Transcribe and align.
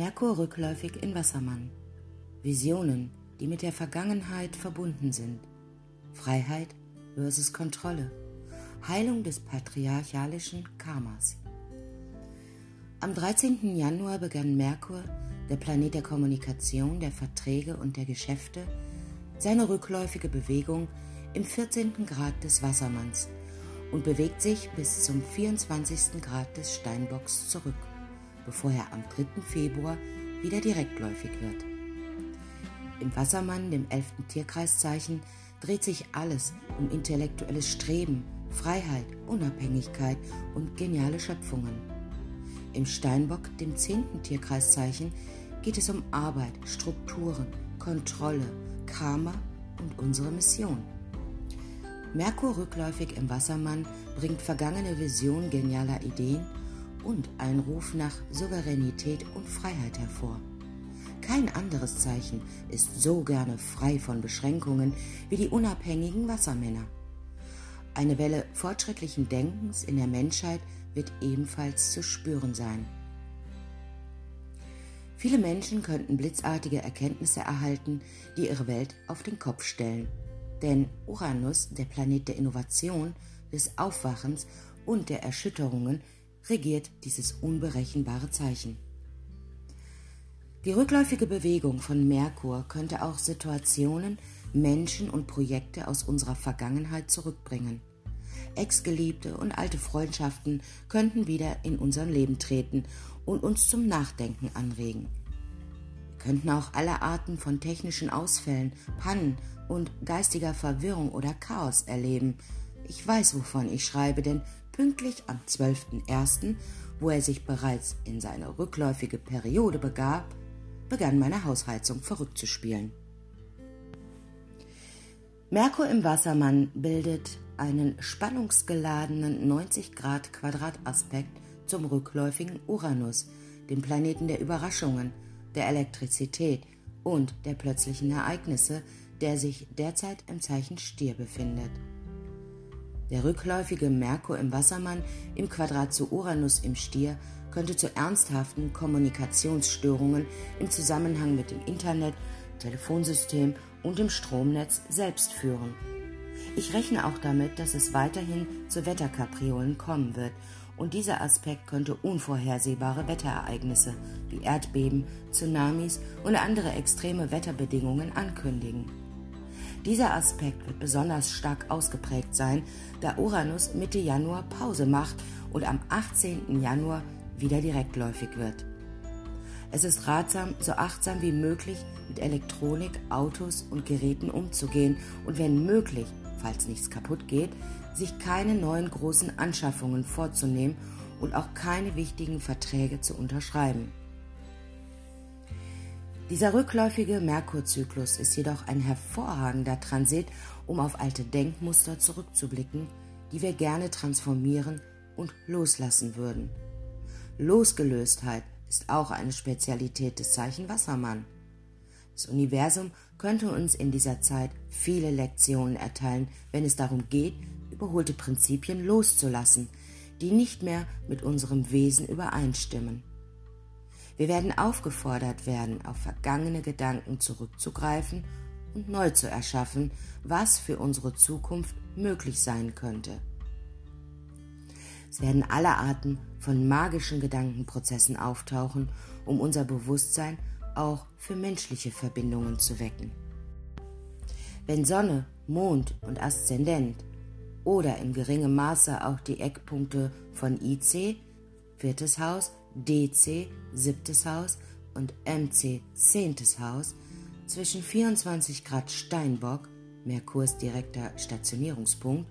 Merkur 0.00 0.38
rückläufig 0.38 1.02
in 1.02 1.14
Wassermann. 1.14 1.70
Visionen, 2.42 3.10
die 3.38 3.46
mit 3.46 3.60
der 3.60 3.70
Vergangenheit 3.70 4.56
verbunden 4.56 5.12
sind. 5.12 5.40
Freiheit 6.14 6.68
versus 7.16 7.52
Kontrolle. 7.52 8.10
Heilung 8.88 9.22
des 9.24 9.40
patriarchalischen 9.40 10.66
Karmas. 10.78 11.36
Am 13.00 13.12
13. 13.12 13.76
Januar 13.76 14.16
begann 14.16 14.56
Merkur, 14.56 15.04
der 15.50 15.56
Planet 15.56 15.92
der 15.92 16.02
Kommunikation, 16.02 16.98
der 16.98 17.12
Verträge 17.12 17.76
und 17.76 17.98
der 17.98 18.06
Geschäfte, 18.06 18.62
seine 19.38 19.68
rückläufige 19.68 20.30
Bewegung 20.30 20.88
im 21.34 21.44
14. 21.44 22.06
Grad 22.06 22.42
des 22.42 22.62
Wassermanns 22.62 23.28
und 23.92 24.04
bewegt 24.04 24.40
sich 24.40 24.70
bis 24.70 25.04
zum 25.04 25.20
24. 25.20 26.22
Grad 26.22 26.56
des 26.56 26.74
Steinbocks 26.76 27.50
zurück, 27.50 27.89
bevor 28.46 28.70
er 28.70 28.92
am 28.92 29.02
3. 29.16 29.42
Februar 29.42 29.96
wieder 30.42 30.60
direktläufig 30.60 31.30
wird. 31.40 31.64
Im 33.00 33.14
Wassermann, 33.16 33.70
dem 33.70 33.86
11. 33.88 34.04
Tierkreiszeichen, 34.28 35.20
dreht 35.60 35.84
sich 35.84 36.04
alles 36.12 36.52
um 36.78 36.90
intellektuelles 36.90 37.68
Streben, 37.68 38.24
Freiheit, 38.50 39.06
Unabhängigkeit 39.26 40.18
und 40.54 40.76
geniale 40.76 41.20
Schöpfungen. 41.20 41.74
Im 42.72 42.86
Steinbock, 42.86 43.56
dem 43.58 43.76
10. 43.76 44.22
Tierkreiszeichen, 44.22 45.12
geht 45.62 45.78
es 45.78 45.90
um 45.90 46.02
Arbeit, 46.10 46.52
Strukturen, 46.64 47.46
Kontrolle, 47.78 48.46
Karma 48.86 49.34
und 49.78 49.98
unsere 49.98 50.30
Mission. 50.30 50.78
Merkur 52.14 52.56
rückläufig 52.56 53.16
im 53.16 53.28
Wassermann 53.30 53.86
bringt 54.18 54.42
vergangene 54.42 54.98
Visionen 54.98 55.50
genialer 55.50 56.02
Ideen 56.02 56.44
und 57.04 57.28
einen 57.38 57.60
Ruf 57.60 57.94
nach 57.94 58.14
Souveränität 58.30 59.24
und 59.34 59.48
Freiheit 59.48 59.98
hervor. 59.98 60.40
Kein 61.20 61.48
anderes 61.54 62.00
Zeichen 62.00 62.42
ist 62.70 63.00
so 63.00 63.22
gerne 63.22 63.58
frei 63.58 63.98
von 63.98 64.20
Beschränkungen 64.20 64.94
wie 65.28 65.36
die 65.36 65.48
unabhängigen 65.48 66.28
Wassermänner. 66.28 66.84
Eine 67.94 68.18
Welle 68.18 68.44
fortschrittlichen 68.52 69.28
Denkens 69.28 69.84
in 69.84 69.96
der 69.96 70.06
Menschheit 70.06 70.60
wird 70.94 71.12
ebenfalls 71.20 71.92
zu 71.92 72.02
spüren 72.02 72.54
sein. 72.54 72.86
Viele 75.16 75.38
Menschen 75.38 75.82
könnten 75.82 76.16
blitzartige 76.16 76.82
Erkenntnisse 76.82 77.40
erhalten, 77.40 78.00
die 78.36 78.48
ihre 78.48 78.66
Welt 78.66 78.94
auf 79.06 79.22
den 79.22 79.38
Kopf 79.38 79.64
stellen. 79.64 80.08
Denn 80.62 80.88
Uranus, 81.06 81.68
der 81.70 81.84
Planet 81.84 82.28
der 82.28 82.36
Innovation, 82.36 83.14
des 83.52 83.76
Aufwachens 83.76 84.46
und 84.86 85.10
der 85.10 85.22
Erschütterungen, 85.22 86.00
regiert 86.48 86.90
dieses 87.04 87.32
unberechenbare 87.32 88.30
Zeichen. 88.30 88.76
Die 90.64 90.72
rückläufige 90.72 91.26
Bewegung 91.26 91.80
von 91.80 92.06
Merkur 92.06 92.66
könnte 92.68 93.02
auch 93.02 93.18
Situationen, 93.18 94.18
Menschen 94.52 95.08
und 95.08 95.26
Projekte 95.26 95.88
aus 95.88 96.02
unserer 96.02 96.34
Vergangenheit 96.36 97.10
zurückbringen. 97.10 97.80
Ex-Geliebte 98.56 99.36
und 99.36 99.52
alte 99.52 99.78
Freundschaften 99.78 100.60
könnten 100.88 101.26
wieder 101.26 101.64
in 101.64 101.78
unser 101.78 102.04
Leben 102.04 102.38
treten 102.38 102.84
und 103.24 103.42
uns 103.42 103.68
zum 103.68 103.86
Nachdenken 103.86 104.50
anregen. 104.54 105.08
Wir 106.16 106.24
könnten 106.24 106.50
auch 106.50 106.74
alle 106.74 107.00
Arten 107.00 107.38
von 107.38 107.60
technischen 107.60 108.10
Ausfällen, 108.10 108.72
Pannen 108.98 109.38
und 109.68 109.90
geistiger 110.04 110.52
Verwirrung 110.52 111.10
oder 111.12 111.32
Chaos 111.32 111.82
erleben. 111.82 112.36
Ich 112.86 113.06
weiß, 113.06 113.34
wovon 113.36 113.72
ich 113.72 113.86
schreibe, 113.86 114.20
denn 114.20 114.42
pünktlich 114.72 115.22
am 115.26 115.40
12.01., 115.46 116.56
wo 117.00 117.10
er 117.10 117.22
sich 117.22 117.44
bereits 117.44 117.96
in 118.04 118.20
seine 118.20 118.58
rückläufige 118.58 119.18
Periode 119.18 119.78
begab, 119.78 120.34
begann 120.88 121.18
meine 121.18 121.44
Hausheizung 121.44 122.00
verrückt 122.02 122.36
zu 122.36 122.46
spielen. 122.46 122.92
Merkur 125.50 125.88
im 125.88 126.04
Wassermann 126.04 126.70
bildet 126.74 127.38
einen 127.56 127.96
spannungsgeladenen 128.00 129.48
90 129.48 129.96
Grad 129.96 130.32
Quadrataspekt 130.32 131.40
zum 131.66 131.86
rückläufigen 131.86 132.60
Uranus, 132.66 133.28
dem 133.68 133.82
Planeten 133.82 134.28
der 134.28 134.40
Überraschungen, 134.40 135.12
der 135.54 135.68
Elektrizität 135.68 136.62
und 137.02 137.34
der 137.44 137.54
plötzlichen 137.54 138.10
Ereignisse, 138.10 138.82
der 139.20 139.38
sich 139.38 139.66
derzeit 139.76 140.24
im 140.28 140.40
Zeichen 140.40 140.78
Stier 140.78 141.14
befindet. 141.14 141.70
Der 143.10 143.24
rückläufige 143.24 143.90
Merkur 143.90 144.38
im 144.38 144.52
Wassermann 144.52 145.02
im 145.34 145.48
Quadrat 145.48 145.92
zu 145.92 146.12
Uranus 146.12 146.60
im 146.60 146.76
Stier 146.76 147.18
könnte 147.50 147.76
zu 147.76 147.94
ernsthaften 147.96 148.72
Kommunikationsstörungen 148.72 150.26
im 150.60 150.70
Zusammenhang 150.70 151.34
mit 151.34 151.50
dem 151.50 151.60
Internet, 151.66 152.14
Telefonsystem 152.60 153.54
und 153.82 153.98
dem 153.98 154.10
Stromnetz 154.10 154.82
selbst 154.88 155.32
führen. 155.32 155.74
Ich 156.56 156.72
rechne 156.74 157.06
auch 157.06 157.18
damit, 157.18 157.58
dass 157.58 157.74
es 157.74 157.92
weiterhin 157.92 158.46
zu 158.68 158.86
Wetterkapriolen 158.86 159.76
kommen 159.76 160.16
wird 160.16 160.32
und 160.76 160.94
dieser 160.94 161.20
Aspekt 161.20 161.66
könnte 161.66 161.94
unvorhersehbare 161.94 163.06
Wetterereignisse 163.06 163.94
wie 164.28 164.42
Erdbeben, 164.42 165.04
Tsunamis 165.30 166.00
und 166.24 166.36
andere 166.36 166.72
extreme 166.72 167.30
Wetterbedingungen 167.30 168.12
ankündigen. 168.16 168.99
Dieser 169.86 170.12
Aspekt 170.12 170.66
wird 170.66 170.78
besonders 170.78 171.32
stark 171.32 171.70
ausgeprägt 171.70 172.34
sein, 172.34 172.64
da 173.00 173.16
Uranus 173.16 173.72
Mitte 173.72 173.98
Januar 173.98 174.42
Pause 174.42 174.84
macht 174.84 175.16
und 175.52 175.66
am 175.66 175.80
18. 175.88 176.60
Januar 176.60 177.02
wieder 177.38 177.62
direktläufig 177.62 178.36
wird. 178.36 178.66
Es 179.72 179.84
ist 179.84 180.06
ratsam, 180.06 180.54
so 180.60 180.72
achtsam 180.72 181.22
wie 181.22 181.32
möglich 181.32 181.78
mit 182.08 182.18
Elektronik, 182.18 183.00
Autos 183.08 183.66
und 183.70 183.86
Geräten 183.86 184.28
umzugehen 184.28 184.98
und 185.24 185.38
wenn 185.38 185.64
möglich, 185.64 186.06
falls 186.42 186.68
nichts 186.68 186.90
kaputt 186.90 187.26
geht, 187.26 187.50
sich 187.94 188.18
keine 188.18 188.54
neuen 188.54 188.90
großen 188.90 189.38
Anschaffungen 189.38 190.04
vorzunehmen 190.04 190.76
und 191.20 191.34
auch 191.34 191.54
keine 191.54 191.96
wichtigen 191.96 192.40
Verträge 192.40 193.00
zu 193.00 193.14
unterschreiben. 193.14 193.92
Dieser 196.30 196.54
rückläufige 196.54 197.20
Merkurzyklus 197.20 198.18
ist 198.18 198.36
jedoch 198.36 198.68
ein 198.68 198.78
hervorragender 198.78 199.80
Transit, 199.80 200.26
um 200.68 200.78
auf 200.78 201.00
alte 201.00 201.24
Denkmuster 201.24 201.98
zurückzublicken, 201.98 202.86
die 203.32 203.42
wir 203.42 203.52
gerne 203.52 203.90
transformieren 203.90 204.80
und 205.16 205.34
loslassen 205.48 206.14
würden. 206.14 206.48
Losgelöstheit 207.36 208.44
ist 208.68 208.88
auch 208.88 209.10
eine 209.10 209.32
Spezialität 209.32 210.20
des 210.20 210.30
Zeichen 210.30 210.68
Wassermann. 210.68 211.24
Das 212.14 212.26
Universum 212.26 212.92
könnte 213.18 213.50
uns 213.50 213.74
in 213.74 213.90
dieser 213.90 214.20
Zeit 214.20 214.52
viele 214.68 215.10
Lektionen 215.10 215.74
erteilen, 215.74 216.28
wenn 216.52 216.64
es 216.64 216.76
darum 216.76 217.08
geht, 217.08 217.34
überholte 217.72 218.12
Prinzipien 218.12 218.86
loszulassen, 218.86 219.68
die 220.20 220.30
nicht 220.30 220.62
mehr 220.62 220.86
mit 221.08 221.24
unserem 221.24 221.72
Wesen 221.72 222.06
übereinstimmen. 222.06 223.02
Wir 224.20 224.28
werden 224.28 224.52
aufgefordert 224.58 225.46
werden, 225.46 225.82
auf 225.86 225.96
vergangene 225.96 226.60
Gedanken 226.60 227.20
zurückzugreifen 227.20 228.22
und 228.74 228.86
neu 228.86 229.08
zu 229.08 229.30
erschaffen, 229.30 229.92
was 230.24 230.58
für 230.58 230.76
unsere 230.76 231.14
Zukunft 231.14 231.74
möglich 231.96 232.38
sein 232.38 232.74
könnte. 232.74 233.18
Es 235.08 235.22
werden 235.22 235.42
alle 235.48 235.70
Arten 235.70 236.18
von 236.38 236.68
magischen 236.68 237.18
Gedankenprozessen 237.18 238.18
auftauchen, 238.18 238.90
um 239.24 239.40
unser 239.40 239.64
Bewusstsein 239.64 240.38
auch 240.74 241.06
für 241.16 241.34
menschliche 241.34 241.90
Verbindungen 241.90 242.58
zu 242.58 242.78
wecken. 242.78 243.12
Wenn 244.66 244.84
Sonne, 244.84 245.24
Mond 245.46 245.94
und 246.02 246.22
Aszendent 246.22 247.02
oder 247.64 247.96
in 247.96 248.12
geringem 248.12 248.54
Maße 248.54 249.02
auch 249.02 249.20
die 249.20 249.40
Eckpunkte 249.40 250.12
von 250.34 250.60
IC, 250.60 251.16
viertes 251.78 252.18
Haus, 252.18 252.52
DC, 252.74 253.48
siebtes 253.72 254.26
Haus 254.26 254.58
und 254.94 255.14
MC, 255.24 255.82
zehntes 255.94 256.58
Haus, 256.58 256.94
zwischen 257.46 257.82
24 257.82 258.64
Grad 258.64 258.90
Steinbock, 258.90 259.68
Merkurs 260.04 260.56
direkter 260.56 261.12
Stationierungspunkt, 261.16 262.30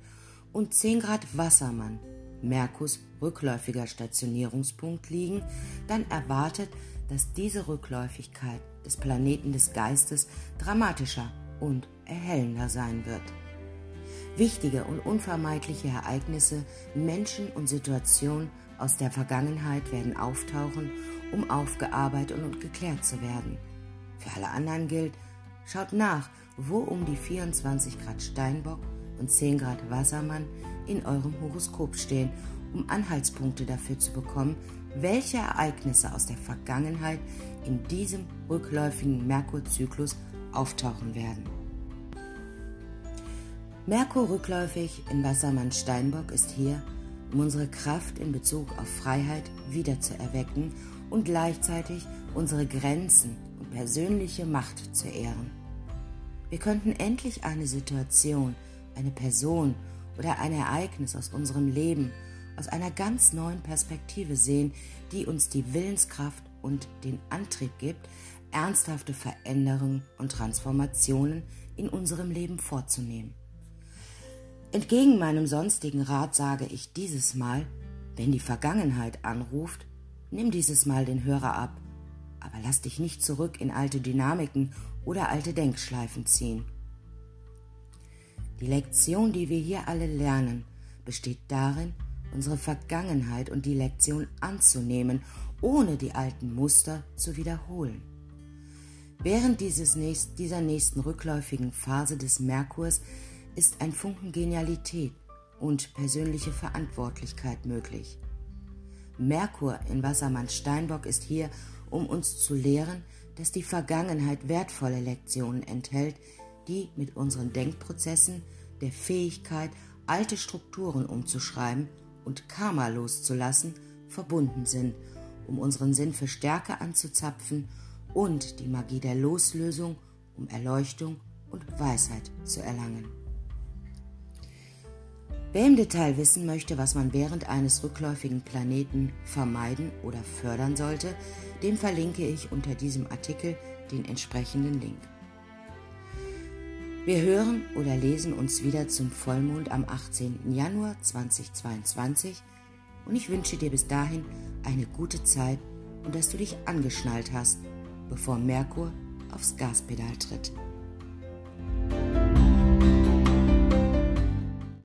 und 0.51 0.73
10 0.73 1.01
Grad 1.01 1.37
Wassermann, 1.37 1.99
Merkurs 2.41 2.99
rückläufiger 3.21 3.85
Stationierungspunkt 3.85 5.09
liegen, 5.09 5.43
dann 5.87 6.09
erwartet, 6.09 6.69
dass 7.09 7.33
diese 7.33 7.67
Rückläufigkeit 7.67 8.61
des 8.85 8.97
Planeten 8.97 9.51
des 9.51 9.73
Geistes 9.73 10.27
dramatischer 10.57 11.31
und 11.59 11.87
erhellender 12.05 12.69
sein 12.69 13.05
wird. 13.05 13.21
Wichtige 14.39 14.85
und 14.85 14.99
unvermeidliche 14.99 15.89
Ereignisse, 15.89 16.63
Menschen 16.95 17.49
und 17.49 17.67
Situationen 17.67 18.49
aus 18.77 18.95
der 18.95 19.11
Vergangenheit 19.11 19.91
werden 19.91 20.15
auftauchen, 20.15 20.91
um 21.33 21.49
aufgearbeitet 21.49 22.41
und 22.41 22.61
geklärt 22.61 23.03
zu 23.03 23.21
werden. 23.21 23.57
Für 24.17 24.37
alle 24.37 24.49
anderen 24.49 24.87
gilt, 24.87 25.13
schaut 25.65 25.91
nach, 25.91 26.29
wo 26.55 26.77
um 26.77 27.05
die 27.05 27.17
24 27.17 27.99
Grad 28.01 28.21
Steinbock 28.21 28.79
und 29.19 29.29
10 29.29 29.57
Grad 29.57 29.89
Wassermann 29.89 30.45
in 30.87 31.05
eurem 31.05 31.33
Horoskop 31.41 31.97
stehen, 31.97 32.31
um 32.73 32.89
Anhaltspunkte 32.89 33.65
dafür 33.65 33.99
zu 33.99 34.13
bekommen, 34.13 34.55
welche 34.95 35.37
Ereignisse 35.37 36.13
aus 36.13 36.25
der 36.25 36.37
Vergangenheit 36.37 37.19
in 37.65 37.83
diesem 37.87 38.25
rückläufigen 38.49 39.27
Merkurzyklus 39.27 40.15
auftauchen 40.53 41.13
werden. 41.13 41.58
Merkur 43.89 44.29
rückläufig 44.29 45.01
in 45.09 45.23
Wassermann 45.23 45.71
Steinbock 45.71 46.31
ist 46.31 46.51
hier, 46.51 46.79
um 47.33 47.39
unsere 47.39 47.65
Kraft 47.65 48.19
in 48.19 48.31
Bezug 48.31 48.77
auf 48.77 48.87
Freiheit 48.87 49.49
wiederzuerwecken 49.71 50.71
und 51.09 51.23
gleichzeitig 51.25 52.05
unsere 52.35 52.67
Grenzen 52.67 53.35
und 53.59 53.71
persönliche 53.71 54.45
Macht 54.45 54.95
zu 54.95 55.07
ehren. 55.07 55.49
Wir 56.51 56.59
könnten 56.59 56.91
endlich 56.91 57.45
eine 57.45 57.65
Situation, 57.65 58.53
eine 58.93 59.09
Person 59.09 59.73
oder 60.19 60.37
ein 60.37 60.53
Ereignis 60.53 61.15
aus 61.15 61.29
unserem 61.29 61.73
Leben 61.73 62.11
aus 62.57 62.67
einer 62.67 62.91
ganz 62.91 63.33
neuen 63.33 63.61
Perspektive 63.61 64.35
sehen, 64.35 64.71
die 65.11 65.25
uns 65.25 65.49
die 65.49 65.73
Willenskraft 65.73 66.43
und 66.61 66.87
den 67.03 67.17
Antrieb 67.31 67.71
gibt, 67.79 68.07
ernsthafte 68.51 69.15
Veränderungen 69.15 70.03
und 70.19 70.31
Transformationen 70.31 71.41
in 71.75 71.89
unserem 71.89 72.29
Leben 72.29 72.59
vorzunehmen. 72.59 73.33
Entgegen 74.71 75.17
meinem 75.17 75.47
sonstigen 75.47 76.03
Rat 76.03 76.35
sage 76.35 76.65
ich 76.65 76.93
dieses 76.93 77.33
Mal, 77.33 77.65
wenn 78.15 78.31
die 78.31 78.39
Vergangenheit 78.39 79.25
anruft, 79.25 79.87
nimm 80.29 80.51
dieses 80.51 80.85
Mal 80.85 81.05
den 81.05 81.23
Hörer 81.23 81.55
ab, 81.55 81.81
aber 82.39 82.57
lass 82.63 82.81
dich 82.81 82.99
nicht 82.99 83.23
zurück 83.23 83.59
in 83.59 83.71
alte 83.71 83.99
Dynamiken 83.99 84.71
oder 85.05 85.29
alte 85.29 85.53
Denkschleifen 85.53 86.27
ziehen. 86.27 86.65
Die 88.59 88.67
Lektion, 88.67 89.33
die 89.33 89.49
wir 89.49 89.57
hier 89.57 89.87
alle 89.87 90.05
lernen, 90.05 90.65
besteht 91.03 91.39
darin, 91.47 91.93
unsere 92.31 92.57
Vergangenheit 92.57 93.49
und 93.49 93.65
die 93.65 93.73
Lektion 93.73 94.27
anzunehmen, 94.39 95.23
ohne 95.61 95.97
die 95.97 96.11
alten 96.11 96.53
Muster 96.53 97.03
zu 97.15 97.37
wiederholen. 97.37 98.03
Während 99.17 99.61
dieses 99.61 99.95
nächst, 99.95 100.37
dieser 100.37 100.61
nächsten 100.61 100.99
rückläufigen 100.99 101.71
Phase 101.71 102.17
des 102.17 102.39
Merkurs 102.39 103.01
ist 103.55 103.81
ein 103.81 103.91
Funken 103.91 104.31
Genialität 104.31 105.13
und 105.59 105.93
persönliche 105.93 106.51
Verantwortlichkeit 106.51 107.65
möglich. 107.65 108.17
Merkur 109.17 109.79
in 109.89 110.01
Wassermann 110.01 110.49
Steinbock 110.49 111.05
ist 111.05 111.23
hier, 111.23 111.49
um 111.89 112.07
uns 112.07 112.39
zu 112.41 112.55
lehren, 112.55 113.03
dass 113.35 113.51
die 113.51 113.63
Vergangenheit 113.63 114.47
wertvolle 114.47 114.99
Lektionen 114.99 115.63
enthält, 115.63 116.15
die 116.67 116.89
mit 116.95 117.15
unseren 117.15 117.51
Denkprozessen, 117.51 118.43
der 118.81 118.91
Fähigkeit, 118.91 119.71
alte 120.05 120.37
Strukturen 120.37 121.05
umzuschreiben 121.05 121.89
und 122.25 122.47
Karma 122.47 122.87
loszulassen, 122.87 123.73
verbunden 124.07 124.65
sind, 124.65 124.95
um 125.47 125.59
unseren 125.59 125.93
Sinn 125.93 126.13
für 126.13 126.27
Stärke 126.27 126.79
anzuzapfen 126.81 127.67
und 128.13 128.59
die 128.59 128.67
Magie 128.67 128.99
der 128.99 129.15
Loslösung, 129.15 129.97
um 130.35 130.47
Erleuchtung 130.47 131.17
und 131.49 131.65
Weisheit 131.79 132.31
zu 132.43 132.61
erlangen. 132.61 133.18
Wer 135.51 135.65
im 135.65 135.75
Detail 135.75 136.15
wissen 136.17 136.45
möchte, 136.45 136.77
was 136.77 136.93
man 136.93 137.11
während 137.11 137.49
eines 137.49 137.83
rückläufigen 137.83 138.41
Planeten 138.41 139.11
vermeiden 139.23 139.91
oder 140.03 140.19
fördern 140.19 140.75
sollte, 140.75 141.15
dem 141.63 141.75
verlinke 141.75 142.27
ich 142.27 142.51
unter 142.51 142.75
diesem 142.75 143.07
Artikel 143.07 143.57
den 143.91 144.05
entsprechenden 144.05 144.79
Link. 144.79 144.99
Wir 147.05 147.21
hören 147.21 147.63
oder 147.75 147.97
lesen 147.97 148.33
uns 148.33 148.63
wieder 148.63 148.87
zum 148.87 149.09
Vollmond 149.09 149.71
am 149.71 149.85
18. 149.85 150.53
Januar 150.53 150.95
2022 151.01 152.43
und 153.07 153.15
ich 153.15 153.29
wünsche 153.31 153.57
dir 153.57 153.71
bis 153.71 153.87
dahin 153.87 154.25
eine 154.63 154.85
gute 154.85 155.23
Zeit 155.23 155.57
und 156.03 156.13
dass 156.13 156.29
du 156.29 156.37
dich 156.37 156.57
angeschnallt 156.65 157.33
hast, 157.33 157.57
bevor 158.07 158.37
Merkur 158.37 158.93
aufs 159.31 159.57
Gaspedal 159.57 160.15
tritt. 160.17 160.51